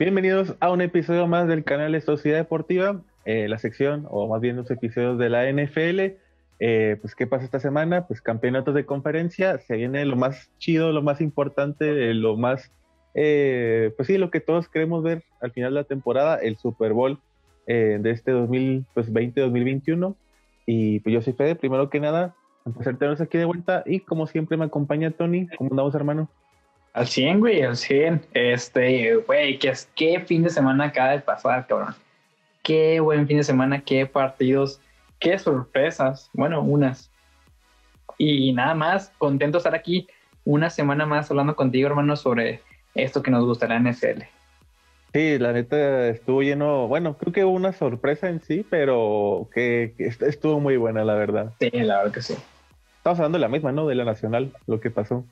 [0.00, 4.40] Bienvenidos a un episodio más del canal de Sociedad Deportiva, eh, la sección, o más
[4.40, 6.18] bien los episodios de la NFL.
[6.60, 8.06] Eh, pues, ¿qué pasa esta semana?
[8.06, 12.70] Pues campeonatos de conferencia, se viene lo más chido, lo más importante, lo más,
[13.14, 16.92] eh, pues sí, lo que todos queremos ver al final de la temporada, el Super
[16.92, 17.18] Bowl
[17.66, 20.14] de este 2020-2021.
[20.14, 20.16] Pues,
[20.64, 24.28] y pues yo soy Fede, primero que nada, empezar tenernos aquí de vuelta y como
[24.28, 25.48] siempre me acompaña Tony.
[25.56, 26.30] ¿Cómo andamos, hermano?
[26.92, 28.26] Al 100, güey, al 100.
[28.34, 31.94] Este, güey, ¿qué, qué fin de semana acaba de pasar, cabrón.
[32.62, 34.80] Qué buen fin de semana, qué partidos,
[35.18, 36.30] qué sorpresas.
[36.32, 37.10] Bueno, unas.
[38.18, 40.08] Y nada más, contento de estar aquí
[40.44, 42.60] una semana más hablando contigo, hermano, sobre
[42.94, 44.22] esto que nos gusta la NFL.
[45.12, 49.94] Sí, la neta estuvo lleno, bueno, creo que hubo una sorpresa en sí, pero que,
[49.96, 51.52] que estuvo muy buena, la verdad.
[51.60, 52.34] Sí, la verdad que sí.
[52.98, 53.86] Estamos hablando de la misma, ¿no?
[53.86, 55.24] De la nacional, lo que pasó.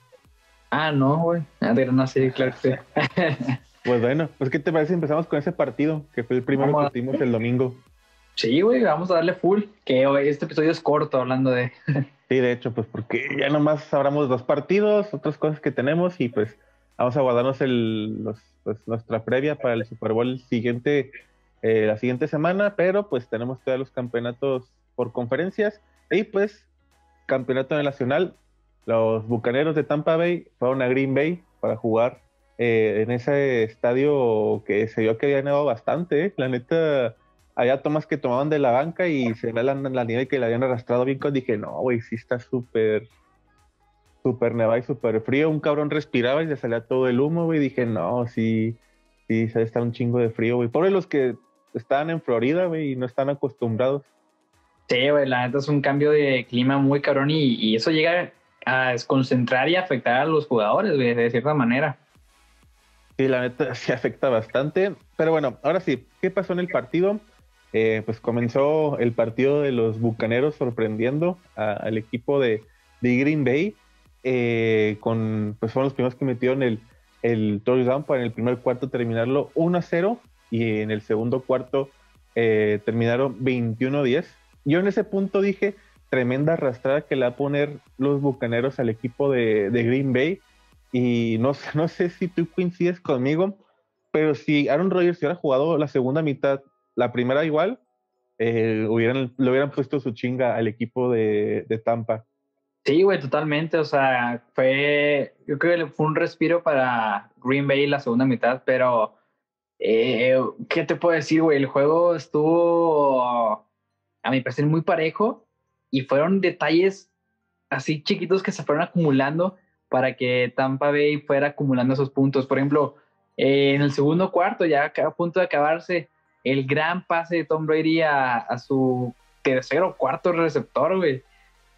[0.70, 1.42] Ah, no, güey.
[1.60, 2.78] Ah, no, sí, claro que
[3.84, 4.94] Pues bueno, pues ¿qué te parece?
[4.94, 7.76] Empezamos con ese partido, que fue el primero que tuvimos el domingo.
[8.34, 11.72] Sí, güey, vamos a darle full, que este episodio es corto hablando de...
[12.28, 16.28] sí, de hecho, pues porque ya nomás hablamos dos partidos, otras cosas que tenemos y
[16.28, 16.56] pues
[16.98, 21.12] vamos a guardarnos el, pues, nuestra previa para el Super Bowl siguiente,
[21.62, 24.64] eh, la siguiente semana, pero pues tenemos todos los campeonatos
[24.96, 26.66] por conferencias y pues
[27.26, 28.34] campeonato nacional
[28.86, 32.22] los Bucaneros de Tampa Bay fueron a Green Bay para jugar
[32.56, 36.26] eh, en ese estadio que se vio que había nevado bastante.
[36.26, 36.34] Eh.
[36.36, 37.16] La neta,
[37.56, 40.62] había tomas que tomaban de la banca y se ve la, nieve que le habían
[40.62, 41.18] arrastrado bien.
[41.32, 43.08] Dije, no, güey, sí está súper,
[44.22, 45.50] súper nevado y súper frío.
[45.50, 47.58] Un cabrón respiraba y le salía todo el humo, güey.
[47.58, 48.76] Dije, no, sí,
[49.26, 50.68] sí, está un chingo de frío, güey.
[50.68, 51.34] Pobre los que
[51.74, 54.02] están en Florida, güey, y no están acostumbrados.
[54.88, 58.32] Sí, güey, la neta es un cambio de clima muy cabrón y eso llega
[58.66, 61.96] a desconcentrar y afectar a los jugadores, de cierta manera.
[63.16, 64.94] Sí, la neta sí afecta bastante.
[65.16, 67.18] Pero bueno, ahora sí, ¿qué pasó en el partido?
[67.72, 72.62] Eh, pues comenzó el partido de los Bucaneros sorprendiendo al equipo de,
[73.00, 73.74] Green Bay.
[74.24, 76.80] Eh, con, pues fueron los primeros que metieron el,
[77.22, 81.40] el touchdown para en el primer cuarto terminarlo 1 a 0 y en el segundo
[81.40, 81.90] cuarto
[82.34, 84.34] eh, terminaron 21 a 10.
[84.64, 85.76] Yo en ese punto dije,
[86.08, 90.40] tremenda arrastrada que le va a poner los bucaneros al equipo de, Green Bay.
[90.92, 93.58] Y no, no sé si tú coincides conmigo,
[94.12, 96.62] pero si Aaron Rodgers hubiera jugado la segunda mitad,
[96.94, 97.80] la primera igual,
[98.38, 102.24] eh, hubieran, le hubieran puesto su chinga al equipo de, Tampa.
[102.84, 103.78] Sí, güey, totalmente.
[103.78, 108.62] O sea, fue, yo creo que fue un respiro para Green Bay la segunda mitad,
[108.64, 109.16] pero
[109.78, 110.38] eh,
[110.68, 111.56] ¿qué te puedo decir, güey?
[111.56, 113.66] El juego estuvo,
[114.22, 115.45] a mi parecer, muy parejo
[115.90, 117.10] y fueron detalles
[117.70, 119.56] así chiquitos que se fueron acumulando
[119.88, 122.46] para que Tampa Bay fuera acumulando esos puntos.
[122.46, 122.96] Por ejemplo,
[123.36, 126.08] eh, en el segundo cuarto, ya a punto de acabarse,
[126.44, 131.22] el gran pase de Tom Brady a, su tercero o cuarto receptor, güey.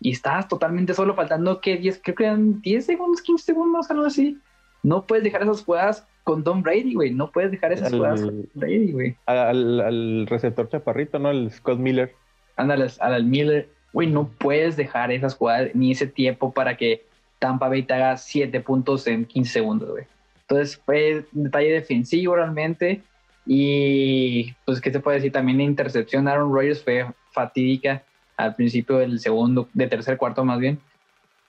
[0.01, 4.07] Y estabas totalmente solo, faltando que 10, creo que eran 10 segundos, 15 segundos, algo
[4.07, 4.39] así.
[4.83, 7.11] No puedes dejar esas jugadas con Tom Brady, güey.
[7.13, 9.17] No puedes dejar esas jugadas con Brady, güey.
[9.27, 11.31] Al, al, receptor chaparrito, ¿no?
[11.31, 12.15] El Scott Miller.
[12.57, 17.05] Ándale, al Miller güey, no puedes dejar esas jugadas ni ese tiempo para que
[17.41, 20.05] Tampa Bay te haga 7 puntos en 15 segundos, güey.
[20.43, 23.03] Entonces fue un detalle defensivo realmente.
[23.45, 25.33] Y pues, ¿qué se puede decir?
[25.33, 28.05] También la intercepción de Aaron Rodgers fue fatídica
[28.37, 30.79] al principio del segundo, de tercer cuarto más bien.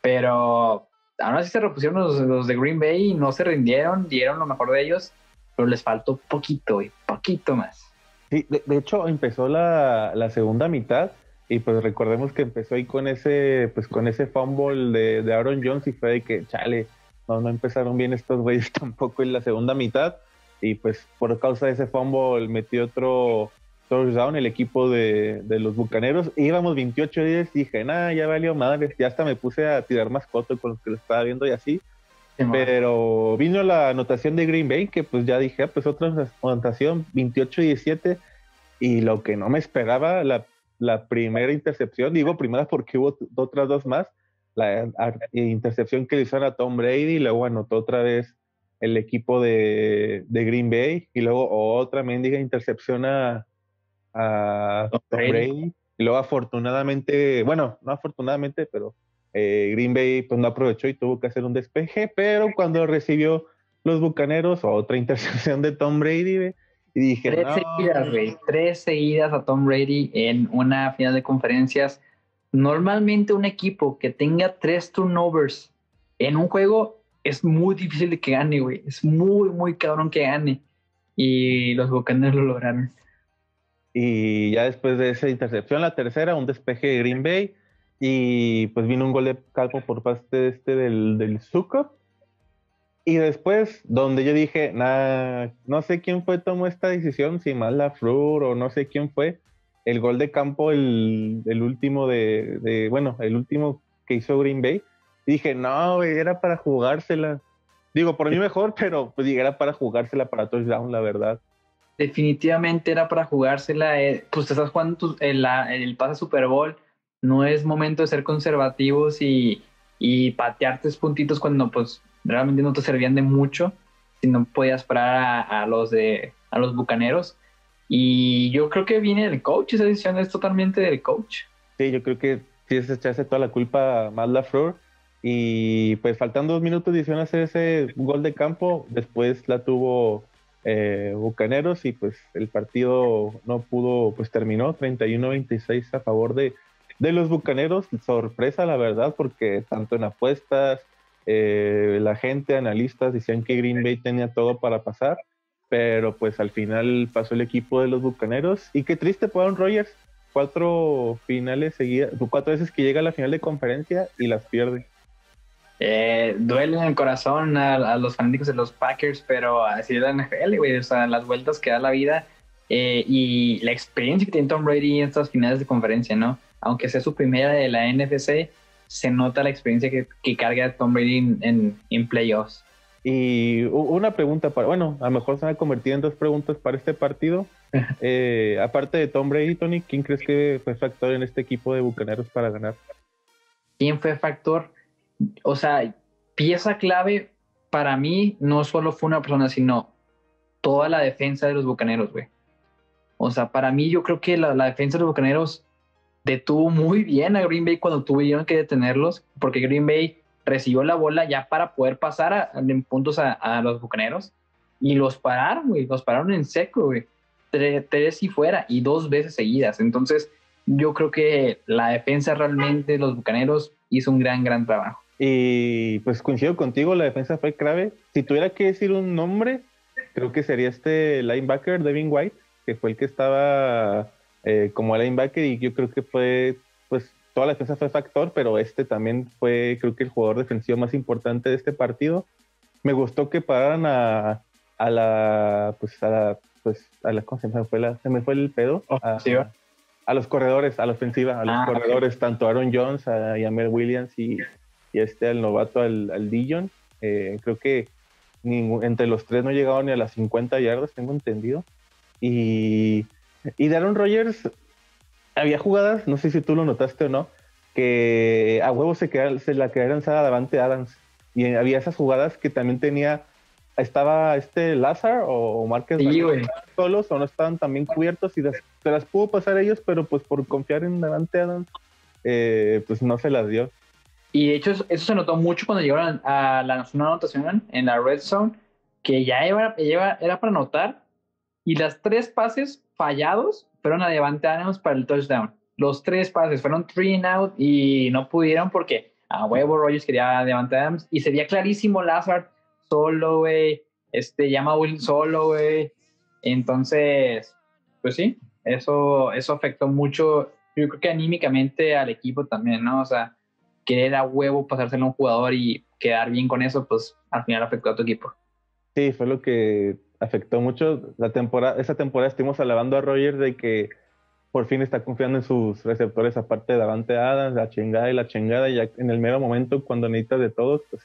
[0.01, 0.87] Pero
[1.19, 4.71] aún así se repusieron los, de Green Bay y no se rindieron, dieron lo mejor
[4.71, 5.13] de ellos,
[5.55, 7.93] pero les faltó poquito, güey, poquito más.
[8.31, 11.11] Sí, de, hecho empezó la, la segunda mitad
[11.51, 15.61] y pues recordemos que empezó ahí con ese, pues con ese fumble de, de Aaron
[15.63, 16.85] Jones y fue de que, chale,
[17.27, 20.17] no, no empezaron bien estos güeyes tampoco en la segunda mitad.
[20.61, 23.51] Y pues por causa de ese fumble metió otro
[23.87, 26.31] touchdown el equipo de, de los bucaneros.
[26.35, 28.93] íbamos 28 días y dije, nada, ya valió madre.
[28.99, 31.51] Ya hasta me puse a tirar más coto con los que lo estaba viendo y
[31.51, 31.81] así.
[32.51, 37.05] Pero vino la anotación de Green Bay, que pues ya dije, ah, pues otra anotación,
[37.13, 38.17] 28-17.
[38.79, 40.45] Y lo que no me esperaba, la
[40.79, 44.07] la primera intercepción, digo primera porque hubo otras dos más,
[44.55, 44.91] la
[45.31, 48.35] intercepción que le hicieron a Tom Brady, y luego anotó otra vez
[48.79, 53.45] el equipo de, Green Bay, y luego otra mendiga intercepción a,
[54.89, 55.73] Tom Brady.
[55.97, 58.95] y luego afortunadamente, bueno, no afortunadamente, pero
[59.33, 63.45] eh, Green Bay pues no aprovechó y tuvo que hacer un despeje, pero cuando recibió
[63.83, 66.53] los Bucaneros, otra intercepción de Tom Brady,
[66.93, 68.37] y dije, tres seguidas, güey.
[68.47, 72.01] Tres seguidas a Tom Brady en una final de conferencias.
[72.51, 75.71] Normalmente un equipo que tenga tres turnovers
[76.17, 78.83] en un juego es muy difícil de que gane, güey.
[78.87, 80.61] Es muy, muy cabrón que gane.
[81.15, 82.91] y los Buccaneers lo lograron.
[83.93, 87.53] Y ya después de esa intercepción, la tercera, un despeje de Green Bay.
[87.99, 91.39] Y pues vino un gol de calvo por parte este del, del
[93.05, 97.77] Y después, donde yo dije, nah, no sé quién fue tomó esta decisión, si mal
[97.77, 99.39] la Flur o no sé quién fue.
[99.85, 104.61] El gol de campo, el, el último de, de, bueno, el último que hizo Green
[104.61, 104.83] Bay.
[105.25, 107.41] dije, no, era para jugársela.
[107.93, 111.39] Digo, por mí mejor, pero pues era para jugársela para touchdown, la verdad
[111.99, 114.01] definitivamente era para jugársela.
[114.01, 116.75] Eh, pues te estás jugando el, el pase Super Bowl.
[117.21, 119.61] No es momento de ser conservativos y,
[119.99, 123.73] y patear tres puntitos cuando pues realmente no te servían de mucho.
[124.21, 127.37] Si no podías parar a, los de a los bucaneros.
[127.87, 131.43] Y yo creo que viene el coach, esa decisión es totalmente del coach.
[131.77, 134.75] Sí, yo creo que sí es echarse toda la culpa a Matt LaFleur.
[135.21, 140.23] Y pues faltando dos minutos hicieron hacer ese gol de campo, después la tuvo
[140.63, 146.53] eh, Bucaneros y pues el partido no pudo, pues terminó 31-26 a favor de,
[146.99, 147.87] de los Bucaneros.
[148.05, 150.79] Sorpresa, la verdad, porque tanto en apuestas,
[151.31, 155.17] eh, la gente, analistas decían que Green Bay tenía todo para pasar,
[155.67, 159.57] pero pues al final pasó el equipo de los Bucaneros y qué triste para Aaron
[159.57, 159.93] Rodgers,
[160.33, 164.87] cuatro finales seguidas, cuatro veces que llega a la final de conferencia y las pierde
[165.79, 170.11] eh, duele en el corazón a, los fanáticos de los Packers, pero así es la
[170.11, 172.25] NFL, güey, o sea, las vueltas que da la vida
[172.69, 176.39] eh, y la experiencia que tiene Tom Brady en estas finales de conferencia, ¿no?
[176.59, 178.49] Aunque sea su primera de la NFC,
[178.89, 182.65] se nota la experiencia que, que carga Tom Brady en, en, playoffs.
[183.03, 186.57] Y una pregunta para, bueno, a lo mejor se van a convertir en dos preguntas
[186.57, 187.45] para este partido.
[188.01, 191.81] Eh, aparte de Tom Brady, Tony, ¿quién crees que fue factor en este equipo de
[191.81, 192.73] Bucaneros para ganar?
[193.77, 194.71] ¿Quién fue factor?
[195.43, 195.93] o sea,
[196.35, 197.31] pieza clave
[197.69, 199.89] para mí no solo fue una persona, sino
[200.61, 202.27] toda la defensa de los Bucaneros, güey.
[203.17, 205.65] O sea, para mí yo creo que la, defensa de los Bucaneros
[206.23, 210.95] detuvo muy bien a Green Bay cuando tuvieron que detenerlos, porque Green Bay recibió la
[210.95, 214.31] bola ya para poder pasar en puntos a, los Bucaneros
[214.79, 217.05] y los pararon, güey, los pararon en seco, güey.
[217.51, 219.79] Tres, tres, y fuera y dos veces seguidas.
[219.79, 220.29] Entonces,
[220.67, 225.01] yo creo que la defensa realmente los Bucaneros hizo un gran, gran trabajo.
[225.17, 227.91] Y pues coincido contigo, la defensa fue clave.
[228.13, 229.61] Si tuviera que decir un nombre,
[230.13, 232.35] creo que sería este linebacker, Devin White,
[232.65, 234.11] que fue el que estaba
[234.49, 236.57] eh, como linebacker y yo creo que fue,
[236.87, 240.77] pues toda la defensa fue factor, pero este también fue, creo que el jugador defensivo
[240.77, 242.25] más importante de este partido.
[242.83, 244.41] Me gustó que pararan a,
[244.77, 248.21] a la, pues a la, pues a la, ¿cómo se me fue, la, se me
[248.21, 248.83] fue el pedo?
[248.89, 249.17] A,
[250.05, 253.67] a, los corredores, a la ofensiva, a los ah, corredores, tanto Aaron Jones, a Yamel
[253.67, 254.39] Williams y
[254.93, 256.71] y este al novato, al, al Dijon.
[257.01, 257.87] Eh, creo que
[258.43, 261.63] entre los tres no llegaron ni a las 50 yardas, tengo entendido.
[262.21, 263.05] Y,
[263.57, 264.49] y de Aaron Rodgers,
[265.35, 267.27] había jugadas, no sé si tú lo notaste o no,
[267.73, 269.09] que a huevo se,
[269.39, 270.97] se la quedaron lanzada Davante Adams.
[271.35, 273.23] Y había esas jugadas que también tenía,
[273.77, 275.99] estaba este Lazar o Márquez
[276.75, 280.45] solos o no estaban también cubiertos y se las pudo pasar ellos, pero pues por
[280.47, 281.67] confiar en Davante Adams,
[282.23, 283.69] eh, pues no se las dio.
[284.31, 287.99] Y de hecho, eso, se notó mucho cuando llegaron a la una anotación en la
[287.99, 288.53] red zone,
[289.01, 291.03] que ya era, era para anotar.
[291.65, 295.53] Y las tres pases fallados fueron a Devante Adams para el touchdown.
[295.77, 300.39] Los tres pases fueron three and out y no pudieron porque a huevo Rogers quería
[300.39, 301.07] Adams.
[301.09, 302.49] Y sería clarísimo Lazard
[302.89, 303.83] solo, güey.
[304.11, 305.93] Este, llama Will solo, güey.
[306.41, 307.55] Entonces,
[308.01, 313.01] pues sí, eso, eso afectó mucho, yo creo que anímicamente al equipo también, ¿no?
[313.01, 313.35] O sea,
[313.85, 317.63] querer a huevo pasárselo a un jugador y quedar bien con eso, pues al final
[317.63, 318.33] afectó a tu equipo.
[318.95, 321.13] Sí, fue lo que afectó mucho.
[321.17, 323.89] La temporada, esa temporada estuvimos alabando a Rogers de que
[324.51, 328.27] por fin está confiando en sus receptores, aparte de Davante Adams, la chingada y la
[328.27, 331.03] chingada, y ya en el mero momento, cuando necesita de todos, pues,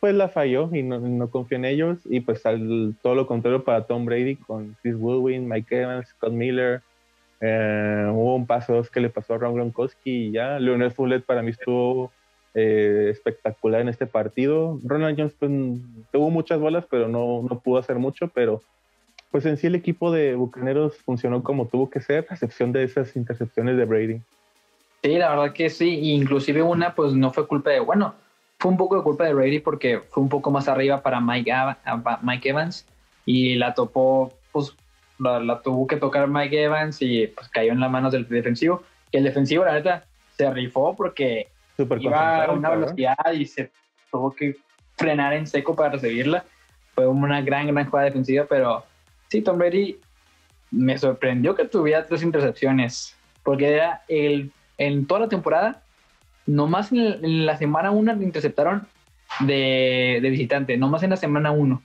[0.00, 1.98] pues la falló y no, no confía en ellos.
[2.04, 6.32] Y pues al, todo lo contrario para Tom Brady con Chris Woodwin, Mike Evans, Scott
[6.32, 6.82] Miller.
[7.40, 10.58] Eh, hubo un paso que le pasó a Ron Gronkowski y ya.
[10.58, 12.12] Leonel Fournette para mí estuvo
[12.54, 14.78] eh, espectacular en este partido.
[14.84, 15.50] Ronald Jones pues,
[16.12, 18.62] tuvo muchas bolas, pero no, no pudo hacer mucho, pero
[19.30, 22.84] pues en sí el equipo de Bucaneros funcionó como tuvo que ser, a excepción de
[22.84, 24.20] esas intercepciones de Brady.
[25.02, 28.14] Sí, la verdad que sí, inclusive una pues no fue culpa de, bueno,
[28.58, 31.52] fue un poco de culpa de Brady porque fue un poco más arriba para Mike,
[32.22, 32.86] Mike Evans
[33.26, 34.72] y la topó, pues
[35.18, 38.82] la, tuvo que tocar Mike Evans y pues cayó en las manos del defensivo.
[39.10, 40.04] Y el defensivo, la neta,
[40.36, 43.70] se rifó porque iba a una velocidad y se
[44.10, 44.56] tuvo que
[44.96, 46.44] frenar en seco para recibirla.
[46.94, 48.84] Fue una gran, gran jugada defensiva, pero
[49.34, 49.98] Sí, Tom Brady
[50.70, 55.82] me sorprendió que tuviera tres intercepciones, porque era el, en toda la temporada,
[56.46, 58.86] nomás en, en la semana 1 le interceptaron
[59.40, 61.82] de, de, visitante, nomás en la semana 1.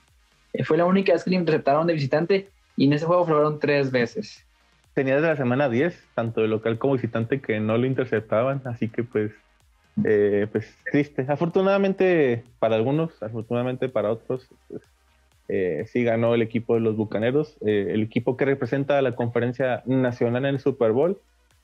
[0.63, 3.91] Fue la única vez que le interceptaron de visitante y en ese juego fueron tres
[3.91, 4.45] veces.
[4.93, 8.89] Tenía desde la semana 10, tanto de local como visitante, que no lo interceptaban, así
[8.89, 9.31] que pues,
[10.03, 11.25] eh, pues triste.
[11.27, 14.81] Afortunadamente para algunos, afortunadamente para otros, pues,
[15.47, 19.15] eh, sí ganó el equipo de los Bucaneros, eh, el equipo que representa a la
[19.15, 21.19] conferencia nacional en el Super Bowl.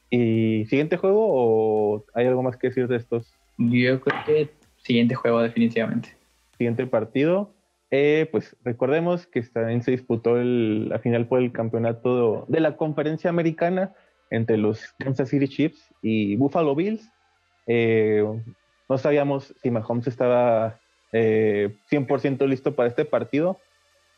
[0.09, 3.33] ¿Y siguiente juego o hay algo más que decir de estos?
[3.57, 6.09] Yo creo que siguiente juego definitivamente.
[6.57, 7.51] Siguiente partido.
[7.91, 13.29] Eh, pues recordemos que también se disputó la final por el campeonato de la conferencia
[13.29, 13.93] americana
[14.31, 17.11] entre los Kansas City Chiefs y Buffalo Bills.
[17.67, 20.79] No sabíamos si Mahomes estaba
[21.11, 23.59] 100% listo para este partido,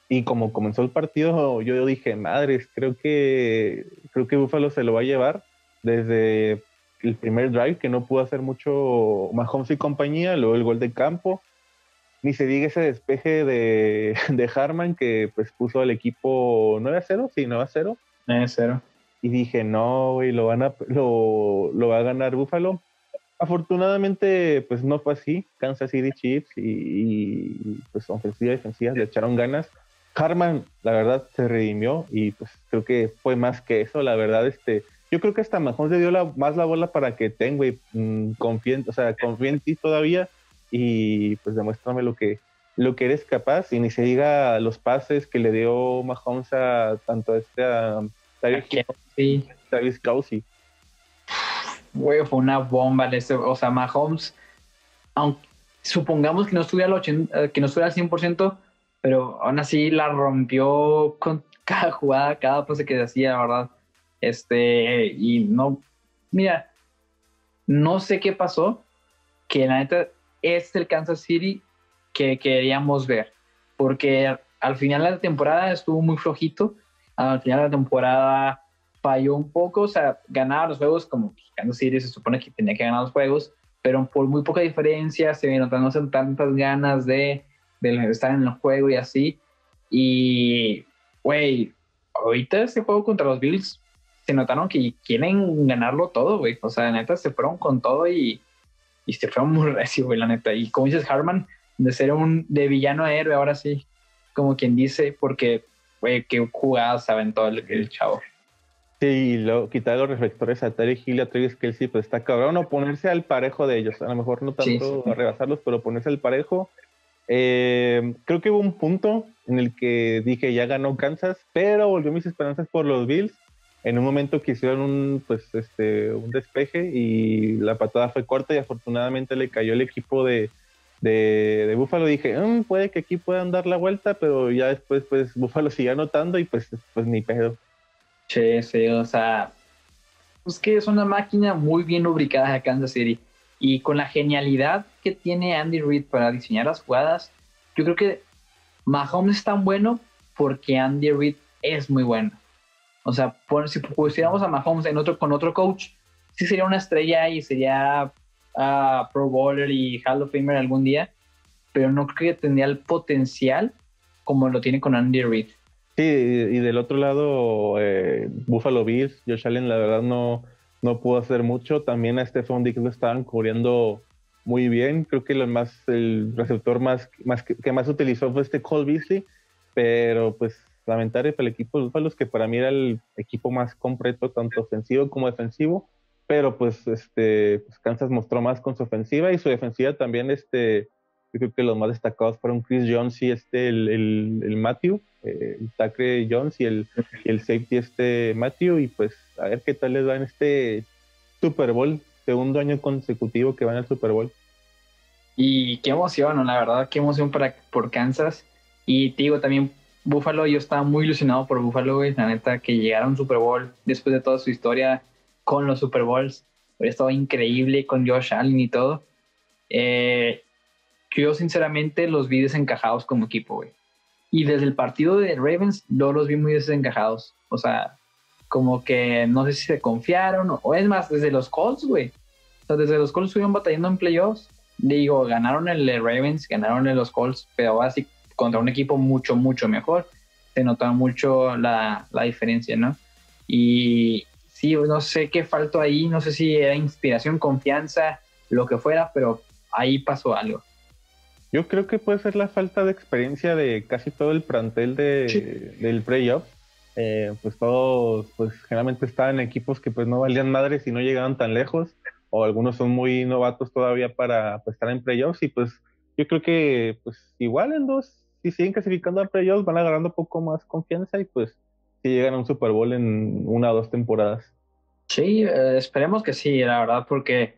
[0.09, 4.93] y como comenzó el partido, yo dije, madres, creo que, creo que Buffalo se lo
[4.93, 5.43] va a llevar
[5.83, 6.63] desde
[7.01, 10.93] el primer drive, que no pudo hacer mucho Mahomes y compañía, luego el gol de
[10.93, 11.41] campo,
[12.21, 17.01] ni se diga ese despeje de, de Harman que pues puso al equipo 9 a
[17.01, 17.97] 0, sí, 9 a 0.
[18.27, 18.81] 9 a 0.
[19.21, 22.81] Y dije, no, güey, lo, van a, lo, lo va a ganar Buffalo.
[23.39, 25.45] Afortunadamente, pues no fue así.
[25.57, 29.69] Kansas City Chiefs y, y pues ofensiva y defensiva le echaron ganas
[30.17, 34.47] Harman, la verdad, se redimió y pues creo que fue más que eso, la verdad,
[34.47, 37.57] este, yo creo que hasta Mahomes le dio la, más la bola para que tenga,
[37.57, 40.27] güey, mm, confíen, o sea, confía en ti todavía
[40.71, 42.39] y pues demuéstrame lo que,
[42.75, 46.97] lo que eres capaz y ni se diga los pases que le dio Mahomes a
[47.05, 48.01] tanto a este a
[49.69, 50.43] Travis Kelsey.
[51.97, 53.09] Güey, fue una bomba,
[53.45, 54.35] o sea, Mahomes,
[55.15, 55.47] aunque
[55.81, 58.57] supongamos que no estuviera al, 80, que no estuviera al 100%,
[59.01, 63.69] pero aún así la rompió con cada jugada, cada pose que hacía, ¿verdad?
[64.21, 65.81] Este, y no,
[66.31, 66.71] mira,
[67.65, 68.83] no sé qué pasó,
[69.47, 70.07] que la neta
[70.41, 71.61] es el Kansas City
[72.13, 73.33] que queríamos ver,
[73.75, 76.75] porque al final de la temporada estuvo muy flojito,
[77.15, 78.66] al final de la temporada
[79.07, 82.75] falló un poco, o sea, ganaba los juegos como Kansas City se supone que tenía
[82.75, 87.45] que ganar los juegos, pero por muy poca diferencia, se notaron tantas ganas de
[87.79, 89.39] de estar en el juego y así.
[89.89, 90.85] Y,
[91.23, 91.73] güey,
[92.13, 93.79] ahorita este juego contra los Bills
[94.25, 96.57] se notaron que quieren ganarlo todo, güey.
[96.61, 98.41] O sea, neta, se fueron con todo y,
[99.05, 100.53] y se fueron muy recio, güey, la neta.
[100.53, 101.47] Y como dices, Harman,
[101.77, 103.85] de ser un de villano a héroe, ahora sí,
[104.33, 105.63] como quien dice, porque,
[106.01, 108.21] güey, qué jugadas todo el, el chavo.
[108.99, 112.57] Sí, lo, quitar los reflectores a Terry Hill y a Travis Kelsey, pues está cabrón,
[112.57, 114.01] o ponerse al parejo de ellos.
[114.01, 116.69] A lo mejor no tanto a rebasarlos, pero ponerse al parejo
[117.27, 122.11] eh, creo que hubo un punto en el que dije ya ganó Kansas, pero volvió
[122.11, 123.33] mis esperanzas por los Bills.
[123.83, 128.53] En un momento que hicieron un, pues, este, un despeje y la patada fue corta
[128.53, 130.49] y afortunadamente le cayó el equipo de,
[130.99, 132.05] de, de Buffalo.
[132.05, 135.91] Dije, mm, puede que aquí puedan dar la vuelta, pero ya después pues Buffalo sigue
[135.91, 137.57] anotando y pues, pues ni pedo.
[138.27, 139.51] Sí, o sea,
[140.45, 143.19] es que es una máquina muy bien lubricada de Kansas City.
[143.59, 147.31] Y con la genialidad que tiene Andy Reid para diseñar las jugadas,
[147.75, 148.23] yo creo que
[148.85, 149.99] Mahomes es tan bueno
[150.35, 152.31] porque Andy Reid es muy bueno.
[153.03, 153.35] O sea,
[153.67, 155.89] si pusiéramos a Mahomes en otro, con otro coach,
[156.33, 158.11] sí sería una estrella y sería
[158.55, 161.09] uh, Pro Bowler y Hall of Famer algún día,
[161.71, 163.73] pero no creo que tendría el potencial
[164.23, 165.47] como lo tiene con Andy Reid.
[165.97, 170.43] Sí, y del otro lado, eh, Buffalo Bills, Josh Allen, la verdad no,
[170.83, 171.81] no pudo hacer mucho.
[171.81, 174.03] También a Stephon Diggs lo estaban cubriendo
[174.45, 175.05] muy bien.
[175.05, 179.25] Creo que el, más, el receptor más, más que, más utilizó fue este Cole Beasley,
[179.73, 183.73] pero pues lamentable para el equipo de Búfalos, que para mí era el equipo más
[183.73, 185.89] completo, tanto ofensivo como defensivo,
[186.27, 190.89] pero pues este pues Kansas mostró más con su ofensiva y su defensiva también, este,
[191.33, 193.89] yo creo que los más destacados fueron Chris Jones y este, el,
[194.43, 196.87] el, Matthew, eh, el tackle Jones y el,
[197.25, 200.83] el safety este Matthew, y pues a ver qué tal les va en este
[201.41, 204.31] Super Bowl, segundo año consecutivo que van al Super Bowl.
[205.35, 208.43] Y qué emoción, la verdad, qué emoción para, por Kansas.
[208.85, 209.71] Y te digo también,
[210.03, 213.37] Buffalo, yo estaba muy ilusionado por Buffalo, güey, la neta, que llegara a un Super
[213.37, 215.03] Bowl después de toda su historia
[215.43, 216.43] con los Super Bowls.
[216.79, 219.03] Hubiera estado increíble con Josh Allen y todo.
[219.69, 220.43] Eh,
[221.15, 223.71] yo sinceramente los vi desencajados como equipo, güey.
[224.29, 227.33] Y desde el partido de Ravens, yo los vi muy desencajados.
[227.49, 227.97] O sea,
[228.47, 232.11] como que no sé si se confiaron, o, es más, desde los Colts, güey.
[232.63, 234.49] O sea, desde los Colts estuvieron batallando en playoffs.
[234.77, 239.67] Digo, ganaron el Ravens, ganaron el los Colts, pero así contra un equipo mucho, mucho
[239.67, 240.07] mejor.
[240.53, 242.95] se nota mucho la, la diferencia, ¿no?
[243.47, 248.77] Y sí, no sé qué faltó ahí, no sé si era inspiración, confianza, lo que
[248.77, 250.63] fuera, pero ahí pasó algo.
[251.51, 255.75] Yo creo que puede ser la falta de experiencia de casi todo el plantel de,
[255.79, 256.43] del playoff.
[256.99, 260.99] Eh, pues todos, pues generalmente estaban en equipos que pues no valían madres y no
[260.99, 261.95] llegaban tan lejos,
[262.31, 265.79] o algunos son muy novatos todavía para pues, estar en playoffs y pues
[266.17, 270.15] yo creo que pues igual en dos, si siguen clasificando a playoffs van agarrando un
[270.15, 271.55] poco más confianza y pues
[272.01, 274.51] si llegan a un Super Bowl en una o dos temporadas.
[275.07, 277.56] Sí, eh, esperemos que sí, la verdad, porque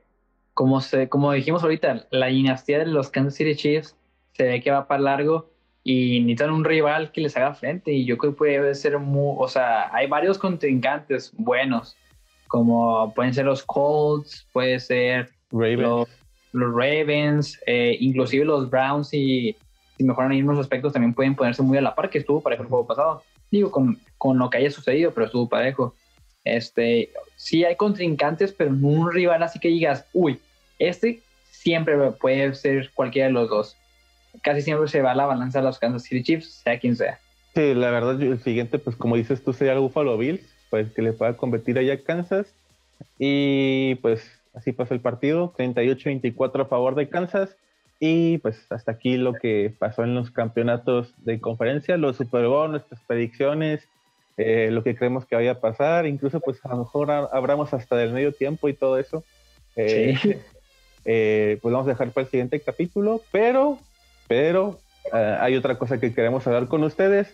[0.60, 3.96] como, se, como dijimos ahorita, la dinastía de los Kansas City Chiefs
[4.34, 5.50] se ve que va para largo
[5.86, 9.36] y necesitan un rival que les haga frente y yo creo que puede ser muy,
[9.38, 11.96] o sea, hay varios contrincantes buenos,
[12.50, 16.10] como pueden ser los Colts, puede ser Los,
[16.52, 19.56] Ravens, eh, inclusive los Browns y
[19.96, 22.64] si mejoran en mismos aspectos también pueden ponerse muy a la par, que estuvo parejo
[22.64, 23.24] el juego pasado.
[23.50, 25.96] Digo, con, con lo que haya sucedido, pero estuvo parejo.
[26.44, 30.38] Este, sí hay contrincantes, pero no un rival así que digas, uy,
[30.80, 31.22] este
[31.52, 33.78] siempre puede ser cualquiera de los dos.
[34.42, 37.20] Casi siempre se va a la balanza de los Kansas City Chiefs, sea quien sea.
[37.56, 41.02] Sí, la verdad, el siguiente, pues como dices tú, sería el Buffalo Bills, pues que
[41.02, 42.54] le pueda competir allá a Kansas.
[43.18, 47.56] Y pues así pasó el partido, 38-24 a favor de Kansas.
[48.00, 52.72] Y pues hasta aquí lo que pasó en los campeonatos de conferencia, los Super Bowl,
[52.72, 53.86] nuestras predicciones,
[54.38, 57.98] eh, lo que creemos que vaya a pasar, incluso pues a lo mejor abramos hasta
[57.98, 59.26] del medio tiempo y todo eso.
[59.76, 60.36] Eh, sí.
[61.06, 63.80] Eh, pues vamos a dejar para el siguiente capítulo, pero,
[64.28, 64.80] pero
[65.12, 67.34] hay otra cosa que queremos hablar con ustedes,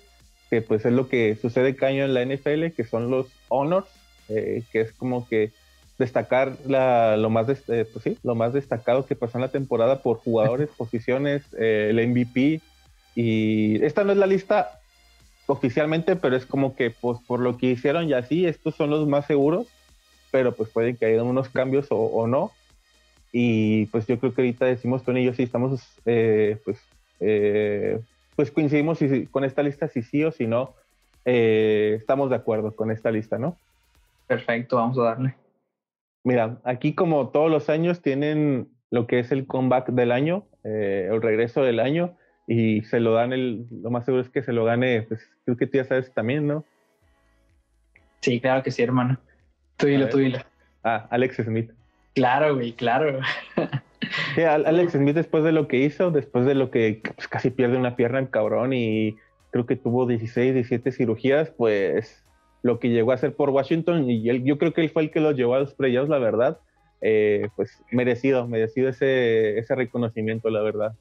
[0.49, 3.87] que pues es lo que sucede cada año en la NFL, que son los honors,
[4.27, 5.51] que es como que
[5.97, 10.17] destacar la, lo, más pues sí, lo más destacado que pasó en la temporada por
[10.17, 12.61] jugadores, posiciones, el MVP.
[13.15, 14.79] Y esta no es la lista
[15.47, 19.07] oficialmente, pero es como que pues por lo que hicieron y así, estos son los
[19.07, 19.67] más seguros,
[20.31, 22.51] pero pues pueden que haya unos cambios o, no.
[23.37, 26.81] Y pues yo creo que ahorita decimos y yo sí estamos, eh, pues,
[27.19, 27.99] eh,
[28.33, 30.73] pues coincidimos con esta lista si sí o si no,
[31.25, 33.57] eh, estamos de acuerdo con esta lista, ¿no?
[34.25, 35.35] Perfecto, vamos a darle.
[36.23, 41.21] Mira, aquí como todos los años tienen lo que es el comeback del año, el
[41.21, 42.15] regreso del año
[42.47, 45.57] y se lo dan, el, lo más seguro es que se lo gane, pues creo
[45.57, 46.63] que tú ya sabes también, ¿no?
[48.21, 49.19] Sí, claro que sí, hermano.
[49.75, 50.39] Tú dilo, tú dilo.
[50.85, 51.69] Ah, Alex Smith.
[52.15, 53.19] Claro, güey, claro.
[54.35, 57.77] Sí, Alex Smith después de lo que hizo, después de lo que pues, casi pierde
[57.77, 59.17] una pierna el cabrón y
[59.51, 62.23] creo que tuvo 16, 17 cirugías, pues
[62.61, 65.11] lo que llegó a hacer por Washington y él, yo creo que él fue el
[65.11, 66.59] que lo llevó a los playoffs, la verdad.
[67.01, 70.93] Eh, pues merecido, merecido ese, ese reconocimiento, la verdad.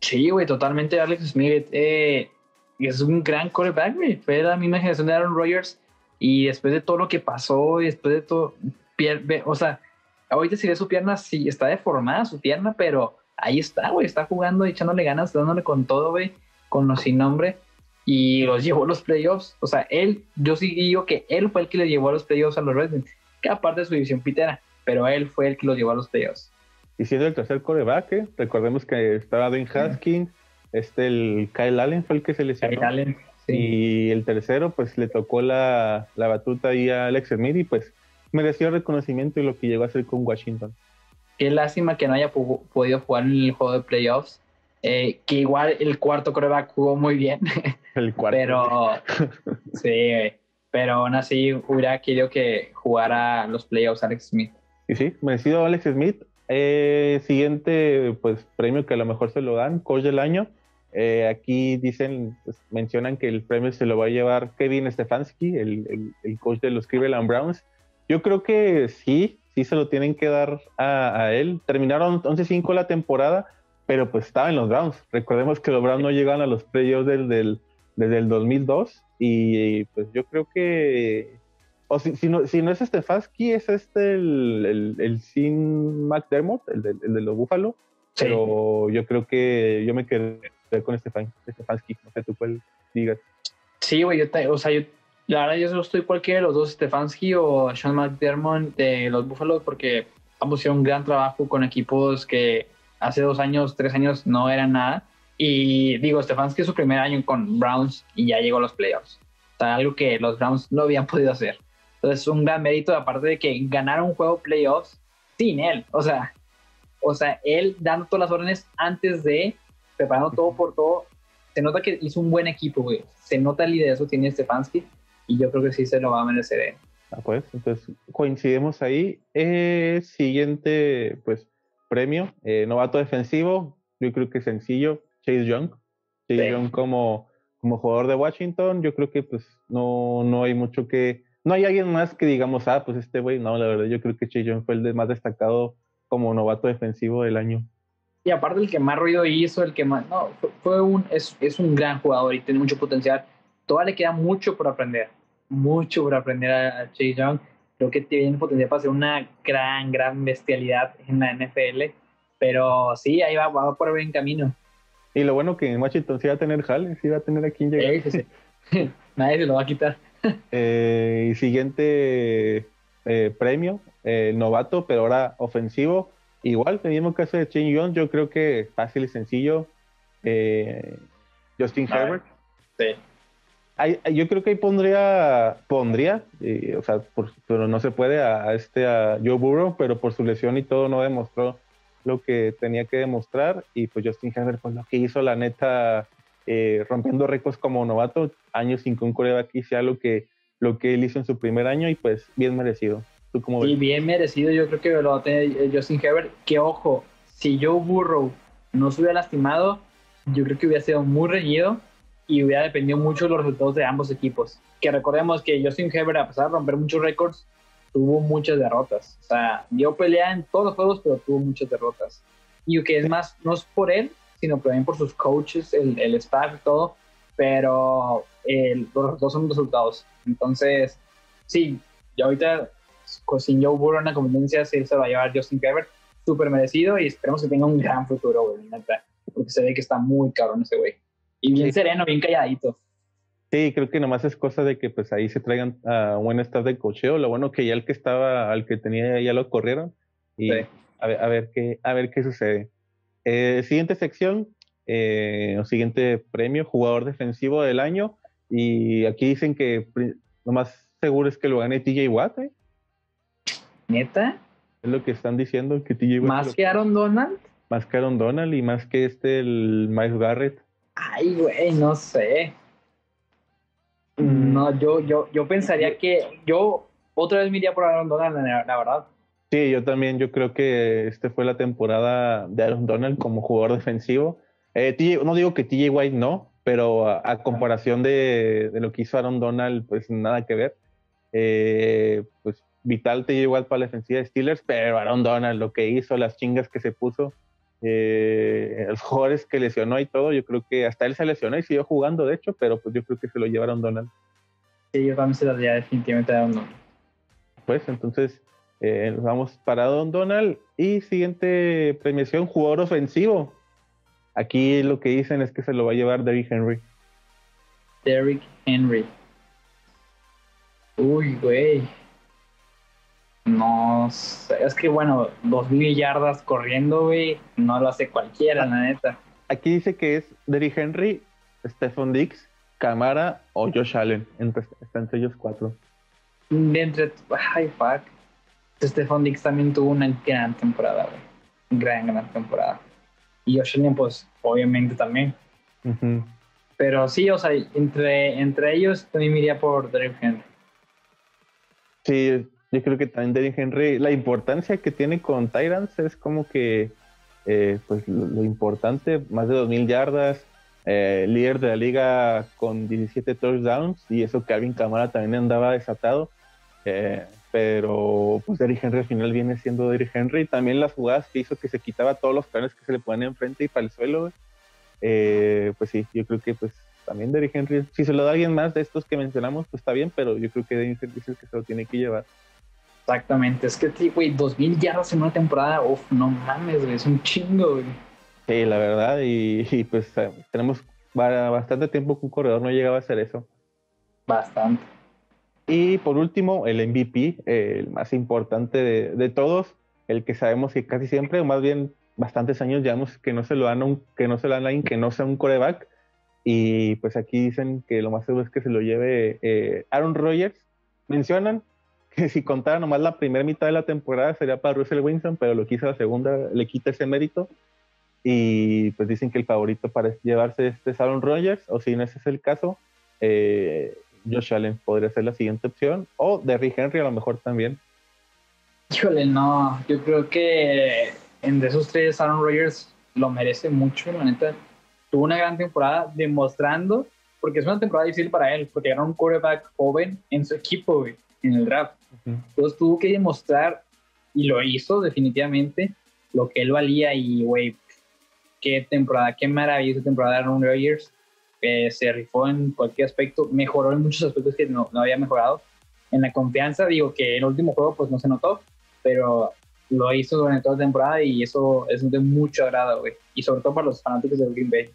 [0.00, 1.66] Sí, güey, totalmente Alex Smith.
[1.72, 2.30] Eh,
[2.78, 4.16] es un gran quarterback, güey.
[4.16, 5.78] Fue la misma generación de Aaron Rodgers.
[6.18, 8.54] Y después de todo lo que pasó, y después de todo,
[8.96, 9.80] pierde, o sea,
[10.34, 14.26] ahorita si ve su pierna, sí, está deformada su pierna, pero ahí está, güey, está
[14.26, 16.32] jugando, echándole ganas, dándole con todo, güey,
[16.68, 17.56] con los sin nombre.
[18.06, 19.56] Y los llevó a los playoffs.
[19.60, 22.24] O sea, él, yo sí digo que él fue el que le llevó a los
[22.24, 25.66] playoffs a los Redskins, que aparte de su división pitera, pero él fue el que
[25.66, 26.50] los llevó a los playoffs
[26.98, 28.26] y siendo el tercer coreback, ¿eh?
[28.36, 30.30] recordemos que estaba Dwayne Haskins,
[30.72, 32.76] este el Kyle Allen fue el que se lesionó.
[32.76, 33.16] Kyle Allen,
[33.48, 37.92] Y el tercero, pues le tocó la, batuta ahí a Alex Smith y pues
[38.34, 40.74] mereció reconocimiento y lo que llegó a hacer con Washington.
[41.38, 44.40] Qué lástima que no haya podido jugar en el juego de playoffs.
[44.82, 47.40] Eh, que igual el cuarto coreback jugó muy bien.
[47.94, 48.36] El cuarto.
[48.36, 48.90] pero
[49.74, 50.10] sí,
[50.70, 54.50] pero aún así hubiera querido que jugara los playoffs Alex Smith.
[54.88, 56.22] Y sí, merecido Alex Smith.
[56.48, 60.48] Eh, siguiente pues premio que a lo mejor se lo dan, coach del año.
[60.92, 65.56] Eh, aquí dicen, pues, mencionan que el premio se lo va a llevar Kevin Stefanski,
[65.56, 67.64] el, el, coach de los Cleveland Browns.
[68.08, 71.60] Yo creo que sí, sí se lo tienen que dar a, él.
[71.66, 73.46] Terminaron 11-5 la temporada,
[73.86, 75.02] pero pues estaba en los Browns.
[75.12, 77.60] Recordemos que los Browns no llegan a los playoffs del,
[77.96, 81.38] desde el 2002 y pues yo creo que
[81.88, 86.68] o si, si, no, si no es Stefanski, es este el, el, el Sin McDermott,
[86.68, 87.76] el de, el de los Búfalo.
[88.18, 90.38] Pero yo creo que yo me quedé
[90.84, 91.96] con Stefanski.
[92.04, 92.62] No sé tú cuál
[92.94, 93.18] digas.
[93.80, 94.82] Sí, güey, yo o sea, yo,
[95.26, 99.26] la verdad yo solo estoy cualquiera de los dos, Stefanski o Sean McDermott de los
[99.26, 100.06] Búfalos, porque
[100.40, 102.68] ambos hicieron un gran trabajo con equipos que
[103.00, 105.04] hace dos años, tres años no eran nada.
[105.36, 109.18] Y digo, Stefanski es su primer año con Browns y ya llegó a los playoffs.
[109.54, 111.58] O sea, algo que los Browns no habían podido hacer.
[111.96, 115.00] Entonces, un gran mérito, aparte de que ganaron un juego playoffs
[115.38, 115.84] sin él.
[115.90, 116.34] O sea,
[117.00, 119.56] o sea, él dando todas las órdenes antes de,
[119.96, 121.06] preparando todo por todo.
[121.54, 123.04] se nota que hizo un buen equipo, güey.
[123.22, 124.84] Se nota el liderazgo que tiene Stefanski
[125.26, 126.76] y yo creo que sí se lo va a merecer.
[127.10, 129.20] Ah, pues, entonces coincidimos ahí.
[129.34, 131.46] Eh, siguiente, pues,
[131.88, 135.70] premio, eh, novato defensivo, yo creo que sencillo, Chase Young.
[136.28, 140.88] Chase Young como, como jugador de Washington, yo creo que pues no, no hay mucho
[140.88, 144.00] que, no hay alguien más que digamos, ah, pues este güey, no, la verdad, yo
[144.00, 145.76] creo que Chase Young fue el más destacado
[146.08, 147.64] como novato defensivo del año.
[148.24, 150.30] Y aparte el que más ruido hizo, el que más, no,
[150.62, 153.24] fue, un, es, es un gran jugador y tiene mucho potencial.
[153.66, 155.08] Todavía le queda mucho por aprender,
[155.48, 157.38] mucho por aprender a, Chase Young.
[157.78, 161.94] Creo que tiene potencial para ser una gran, gran bestialidad en la NFL.
[162.38, 164.54] Pero sí, ahí va, va por buen camino.
[165.14, 167.44] Y lo bueno que en Washington sí va a tener Hall, sí va a tener
[167.44, 168.02] a quien llegar.
[169.16, 169.96] Nadie se lo va a quitar.
[170.50, 172.66] Eh, y siguiente
[173.04, 176.12] eh, premio, eh, novato, pero ahora ofensivo.
[176.42, 179.66] Igual, el mismo caso de Chen Young, yo creo que fácil y sencillo.
[181.58, 182.24] Justin Herbert.
[182.78, 182.94] Sí.
[184.12, 186.22] Yo creo que ahí pondría, pondría,
[186.78, 187.00] o sea,
[187.46, 190.88] pero no se puede a, este a Joe Burrow, pero por su lesión y todo
[190.88, 191.58] no demostró
[192.04, 196.06] lo que tenía que demostrar y pues Justin Herbert pues lo que hizo la neta
[196.46, 200.26] eh, rompiendo récords como novato, años sin que un aquí sea lo que,
[200.60, 203.02] lo que él hizo en su primer año y pues bien merecido.
[203.32, 206.30] ¿Tú cómo y bien merecido, yo creo que lo va a tener eh, Justin Herbert,
[206.44, 208.30] que ojo, si Joe Burrow
[208.72, 209.80] no se hubiera lastimado,
[210.26, 211.80] yo creo que hubiera sido muy reñido
[212.26, 214.58] y hubiera dependido mucho de los resultados de ambos equipos.
[214.80, 217.46] Que recordemos que Justin Herbert, a pesar de romper muchos récords,
[217.92, 219.18] tuvo muchas derrotas.
[219.22, 222.22] O sea, dio pelea en todos los juegos, pero tuvo muchas derrotas.
[222.66, 224.10] Y que es más, no es por él,
[224.40, 226.96] sino también por sus coaches, el, el staff y todo,
[227.36, 230.06] pero los resultados son resultados.
[230.26, 230.98] Entonces,
[231.46, 231.78] sí,
[232.16, 232.70] ya ahorita
[233.38, 235.88] sin Joe Burrow en la competencia, sí se va a llevar Justin Herbert,
[236.24, 238.82] súper merecido y esperemos que tenga un gran futuro, güey,
[239.32, 240.94] porque se ve que está muy cabrón ese güey.
[241.46, 242.78] Y bien sereno, bien calladito.
[243.50, 246.64] Sí, creo que nomás es cosa de que pues ahí se traigan a buen estado
[246.64, 247.18] de cocheo.
[247.18, 249.94] Lo bueno que ya el que estaba, al que tenía ya lo corrieron.
[250.38, 252.70] Y a, ver, a, ver, qué, a ver qué sucede.
[253.26, 254.48] Eh, siguiente sección,
[254.86, 258.16] eh, o siguiente premio, jugador defensivo del año.
[258.48, 259.86] Y aquí dicen que
[260.46, 262.38] lo más seguro es que lo gane TJ Watt.
[262.38, 262.52] ¿eh?
[263.88, 264.38] ¿Neta?
[264.82, 266.28] Es lo que están diciendo, que TJ Watt.
[266.28, 267.38] ¿Más que Aaron Donald?
[267.68, 270.63] Más que Aaron Donald y más que este, el Miles Garrett.
[270.94, 272.54] Ay, güey, no sé.
[274.16, 278.78] No, yo, yo, yo pensaría que yo otra vez me iría por Aaron Donald, la,
[278.78, 279.06] verdad.
[279.50, 283.76] Sí, yo también, yo creo que este fue la temporada de Aaron Donald como jugador
[283.76, 284.38] defensivo.
[284.74, 289.40] Eh, no digo que TJ White no, pero a, comparación de, lo que hizo Aaron
[289.40, 290.76] Donald, pues nada que ver.
[291.32, 295.88] Eh, pues vital TJ White para la defensiva de Steelers, pero Aaron Donald, lo que
[295.88, 297.32] hizo, las chingas que se puso,
[297.84, 301.62] eh, los jugadores que lesionó y todo, yo creo que hasta él se lesionó y
[301.62, 304.08] siguió jugando, de hecho, pero pues yo creo que se lo llevaron Donald.
[304.92, 306.76] Sí, yo también se lo daría definitivamente a Don Donald.
[307.66, 308.42] Pues entonces
[308.80, 313.52] eh, vamos para Don Donald y siguiente premiación, jugador ofensivo.
[314.34, 316.80] Aquí lo que dicen es que se lo va a llevar Derrick Henry.
[318.04, 319.06] Derrick Henry.
[320.96, 321.82] Uy, güey.
[323.44, 328.80] No sé, es que bueno, dos mil yardas corriendo, güey, no lo hace cualquiera, la
[328.80, 329.18] neta.
[329.48, 331.22] Aquí dice que es Derrick Henry,
[331.66, 334.26] Stephon Dix, Camara o Josh Allen.
[334.38, 335.74] Entre, está entre ellos cuatro.
[336.50, 337.12] De entre.
[337.54, 338.02] Ay, fuck.
[338.82, 341.80] Stephon Dix también tuvo una gran temporada, güey.
[341.80, 342.80] Gran, gran temporada.
[343.44, 345.34] Y Josh Allen, pues, obviamente también.
[346.76, 350.42] Pero sí, o sea, entre, entre ellos también me iría por Derrick Henry.
[352.04, 356.46] Sí, yo creo que también Derrick Henry, la importancia que tiene con Tyrants es como
[356.48, 356.90] que,
[357.46, 360.44] eh, pues lo, importante, más de 2.000 yardas,
[360.84, 365.72] eh, líder de la liga con 17 touchdowns, y eso que Alvin Camara también andaba
[365.72, 366.30] desatado.
[366.84, 370.44] Eh, pero pues Derrick Henry al final viene siendo Derrick Henry.
[370.44, 373.28] También las jugadas que hizo que se quitaba todos los planes que se le ponían
[373.28, 374.32] enfrente y para el suelo.
[375.00, 376.72] pues sí, yo creo que pues
[377.06, 379.92] también Derrick Henry, si se lo da alguien más de estos que mencionamos, pues está
[379.92, 382.24] bien, pero yo creo que Derrick Henry es el que se lo tiene que llevar.
[383.06, 387.22] Exactamente, es que, güey, 2000 yardas en una temporada, uff, no mames, güey, es un
[387.22, 387.84] chingo, güey.
[388.46, 393.00] Sí, la verdad, y, pues eh, tenemos bastante tiempo que un corredor no llegaba a
[393.00, 393.46] hacer eso.
[394.26, 394.82] Bastante.
[395.66, 399.74] Y por último, el MVP, el más importante de, todos,
[400.08, 403.54] el que sabemos que casi siempre, o más bien bastantes años llevamos que no se
[403.54, 405.88] lo dan un, que no se lo dan a alguien que no sea un coreback.
[406.42, 410.14] Y pues aquí dicen que lo más seguro es que se lo lleve eh, Aaron
[410.14, 410.64] Rodgers.
[411.08, 411.62] Mencionan
[412.14, 415.54] que si contara nomás la primera mitad de la temporada sería para Russell Wilson, pero
[415.54, 417.48] lo que hizo la segunda le quita ese mérito.
[418.26, 422.04] y pues dicen que el favorito para llevarse este es Aaron Rodgers, o si no
[422.04, 422.78] ese es el caso,
[423.20, 423.96] eh,
[424.30, 427.78] Josh Allen podría ser la siguiente opción, o Derrick Henry a lo mejor también.
[428.90, 434.24] Híjole, no, yo creo que en de esos tres Aaron Rodgers lo merece mucho, la
[434.24, 434.54] neta.
[435.10, 437.06] Tuvo una gran temporada demostrando,
[437.40, 441.06] porque es una temporada difícil para él, porque era un quarterback joven en su equipo,
[441.06, 441.94] en el draft.
[442.24, 443.82] Entonces tuvo que demostrar,
[444.34, 445.94] y lo hizo definitivamente,
[446.32, 447.76] lo que él valía y, güey,
[448.60, 451.12] qué temporada, qué maravillosa temporada de Aaron Rodgers.
[451.60, 455.62] se rifó en cualquier aspecto, mejoró en muchos aspectos que no, no había mejorado.
[456.10, 458.60] En la confianza, digo que en el último juego pues no se notó,
[459.02, 459.52] pero
[459.90, 463.14] lo hizo durante toda la temporada y eso es de mucho agrado, güey.
[463.34, 464.90] Y sobre todo para los fanáticos del Green Bay.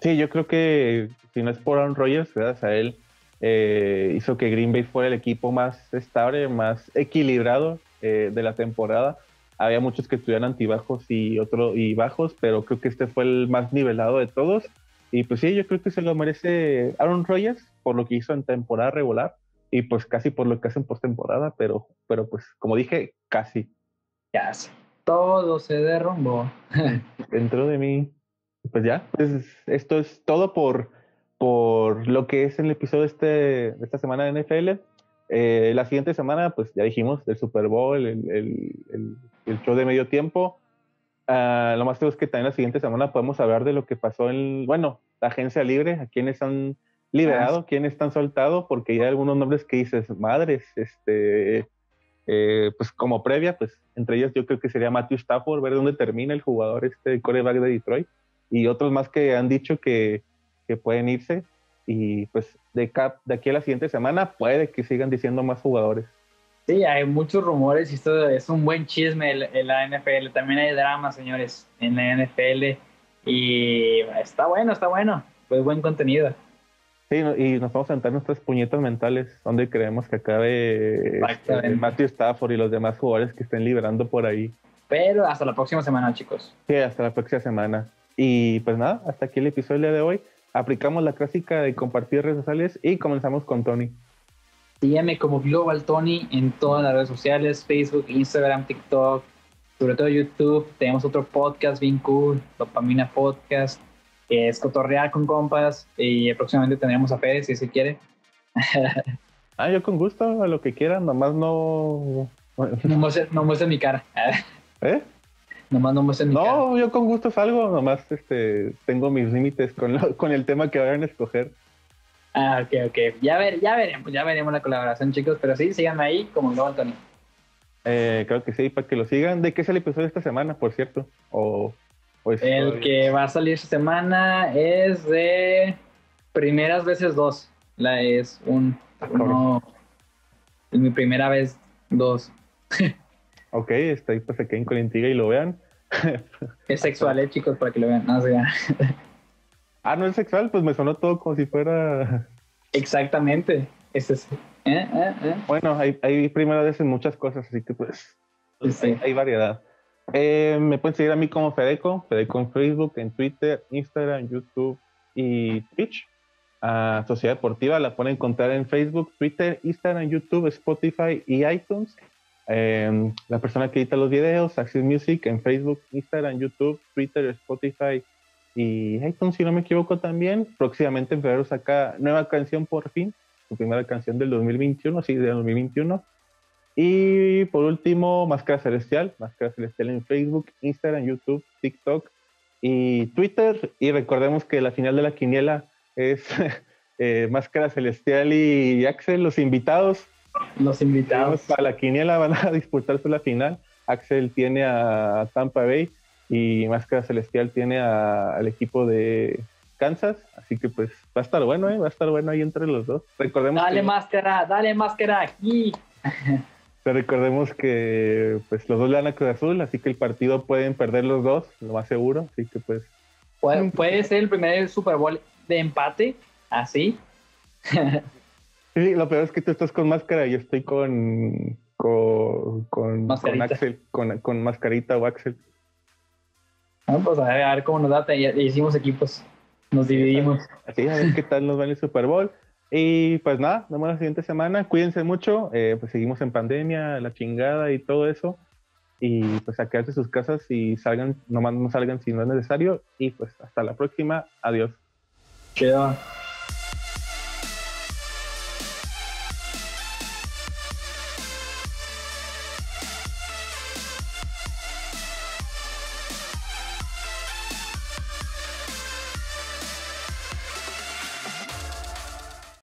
[0.00, 2.96] Sí, yo creo que si no es por Aaron Rodgers, gracias a él,
[3.42, 8.54] eh, hizo que Green Bay fuera el equipo más estable, más equilibrado eh, de la
[8.54, 9.18] temporada
[9.58, 13.48] había muchos que estuvieran antibajos y otro y bajos, pero creo que este fue el
[13.48, 14.64] más nivelado de todos.
[15.10, 18.32] Y pues sí, yo creo que se lo merece Aaron Rodgers por lo que hizo
[18.32, 19.36] en temporada regular
[19.70, 23.72] y pues casi por lo que hace en postemporada, pero, pero pues como dije, casi.
[24.32, 24.70] Casi.
[25.04, 26.50] Todo se derrumbó.
[27.30, 28.12] Dentro de mí.
[28.70, 30.90] Pues ya, pues esto es todo por,
[31.42, 34.80] por lo que es el episodio este, de esta semana de NFL.
[35.28, 39.84] Eh, la siguiente semana, pues ya dijimos, el Super Bowl, el, el, el, show de
[39.84, 40.60] medio tiempo.
[41.26, 43.96] Uh, lo más seguro es que también la siguiente semana podemos hablar de lo que
[43.96, 46.76] pasó en, bueno, la agencia libre, a quienes han
[47.10, 51.66] liberado, ah, quienes están soltados, porque ya hay algunos nombres que dices, madres, este,
[52.28, 55.94] eh, pues como previa, pues entre ellos yo creo que sería Matthew Stafford, ver dónde
[55.94, 58.06] termina el jugador, este coreback de Detroit,
[58.48, 60.22] y otros más que han dicho que,
[60.72, 61.42] que pueden irse
[61.86, 65.60] y pues de, cap, de aquí a la siguiente semana puede que sigan diciendo más
[65.60, 66.06] jugadores.
[66.66, 70.30] Sí, hay muchos rumores y esto es un buen chisme en la NFL.
[70.32, 72.78] También hay drama, señores, en la NFL.
[73.26, 75.22] Y está bueno, está bueno.
[75.48, 76.32] Pues buen contenido.
[77.10, 82.06] Sí, y nos vamos a sentar nuestras puñetas mentales donde creemos que acabe este, Matthew
[82.06, 84.50] Stafford y los demás jugadores que estén liberando por ahí.
[84.88, 86.54] Pero hasta la próxima semana, chicos.
[86.68, 87.90] Sí, hasta la próxima semana.
[88.16, 90.22] Y pues nada, hasta aquí el episodio de hoy
[90.52, 93.90] aplicamos la clásica de compartir redes sociales y comenzamos con Tony.
[94.80, 99.22] Sígueme como Global Tony en todas las redes sociales, Facebook, Instagram, TikTok,
[99.78, 100.66] sobre todo YouTube.
[100.78, 103.80] Tenemos otro podcast bien cool, Dopamina Podcast,
[104.28, 107.98] que es cotorrear con compas y próximamente tendremos a Fede si se quiere.
[109.56, 112.28] ah, yo con gusto, a lo que quieran, nomás no...
[112.56, 114.04] no muestre, no mi cara.
[114.80, 115.02] ¿Eh?
[115.72, 120.44] Nomás no No, yo con gusto salgo, nomás este, tengo mis límites con, con el
[120.44, 121.50] tema que vayan a escoger.
[122.34, 122.98] Ah, ok, ok.
[123.22, 125.38] Ya, ver, ya veremos, ya veremos la colaboración, chicos.
[125.40, 126.94] Pero sí, sigan ahí como Global Tony.
[127.84, 129.40] Eh, creo que sí, para que lo sigan.
[129.40, 131.06] ¿De qué es el episodio esta semana, por cierto?
[131.30, 131.72] O,
[132.24, 135.74] el que va a salir esta semana es de
[136.32, 137.50] Primeras veces dos.
[137.76, 138.78] La es un.
[139.10, 139.62] Uno,
[140.70, 141.58] es mi primera vez
[141.88, 142.30] dos.
[143.54, 145.58] Ok, está ahí para que queden con la intriga y lo vean.
[146.68, 148.06] Es sexual, eh, chicos, para que lo vean.
[148.06, 148.22] No,
[149.82, 152.28] ah, no es sexual, pues me sonó todo como si fuera.
[152.72, 153.68] Exactamente.
[153.92, 154.26] Es ¿Eh?
[154.64, 155.14] ¿Eh?
[155.22, 155.34] ¿Eh?
[155.46, 158.16] Bueno, hay, hay primera vez en muchas cosas, así que pues
[159.02, 159.60] hay, variedad.
[160.12, 164.78] Eh, me pueden seguir a mí como Fedeco, Fedeco en Facebook, en Twitter, Instagram, YouTube
[165.14, 166.06] y Twitch.
[166.64, 171.96] A Sociedad Deportiva la pueden encontrar en Facebook, Twitter, Instagram, YouTube, Spotify y iTunes.
[172.48, 178.02] Em, la persona que edita los videos, Access Music en Facebook, Instagram, YouTube, Twitter, Spotify
[178.54, 180.48] y iTunes, si no me equivoco también.
[180.58, 183.14] Próximamente en febrero saca nueva canción por fin,
[183.48, 186.02] su primera canción del 2021, sí, del 2021.
[186.74, 192.10] Y por último, Máscara Celestial, Máscara Celestial en Facebook, Instagram, YouTube, TikTok
[192.60, 193.72] y Twitter.
[193.78, 196.24] Y recordemos que la final de la quiniela es
[196.98, 200.08] eh, Máscara Celestial y Axel, los invitados.
[200.58, 201.42] Los invitados.
[201.42, 203.58] Para la quiniela van a disputarse la final.
[203.86, 205.90] Axel tiene a Tampa Bay
[206.28, 209.40] y Máscara Celestial tiene al equipo de
[209.78, 210.16] Kansas.
[210.36, 211.78] Así que pues va a estar bueno, ¿eh?
[211.78, 213.02] Va a estar bueno ahí entre los dos.
[213.18, 215.72] Recordemos dale máscara, dale máscara aquí.
[216.84, 220.44] Pero recordemos que pues los dos le dan a Cruz Azul, así que el partido
[220.46, 222.28] pueden perder los dos, lo más seguro.
[222.32, 222.82] Así que pues.
[223.40, 226.16] Puede, puede ser el primer Super Bowl de empate,
[226.50, 226.98] así.
[228.74, 233.10] Sí, lo peor es que tú estás con máscara y yo estoy con con, con,
[233.42, 235.36] Axel, con, con, mascarita o Axel.
[236.86, 239.24] Bueno, pues a ver, a ver cómo nos da, ya, hicimos equipos,
[239.72, 240.46] nos dividimos.
[240.64, 242.30] Así, a ver qué tal nos va en el Super Bowl.
[242.70, 244.68] Y pues nada, nos vemos la siguiente semana.
[244.68, 248.38] Cuídense mucho, eh, pues seguimos en pandemia, la chingada y todo eso.
[249.00, 252.82] y pues a quedarse sus casas y salgan, nomás no salgan si no es necesario.
[252.96, 254.26] Y pues pues hasta la próxima.
[254.40, 254.70] Adiós.
[255.54, 255.96] Chido.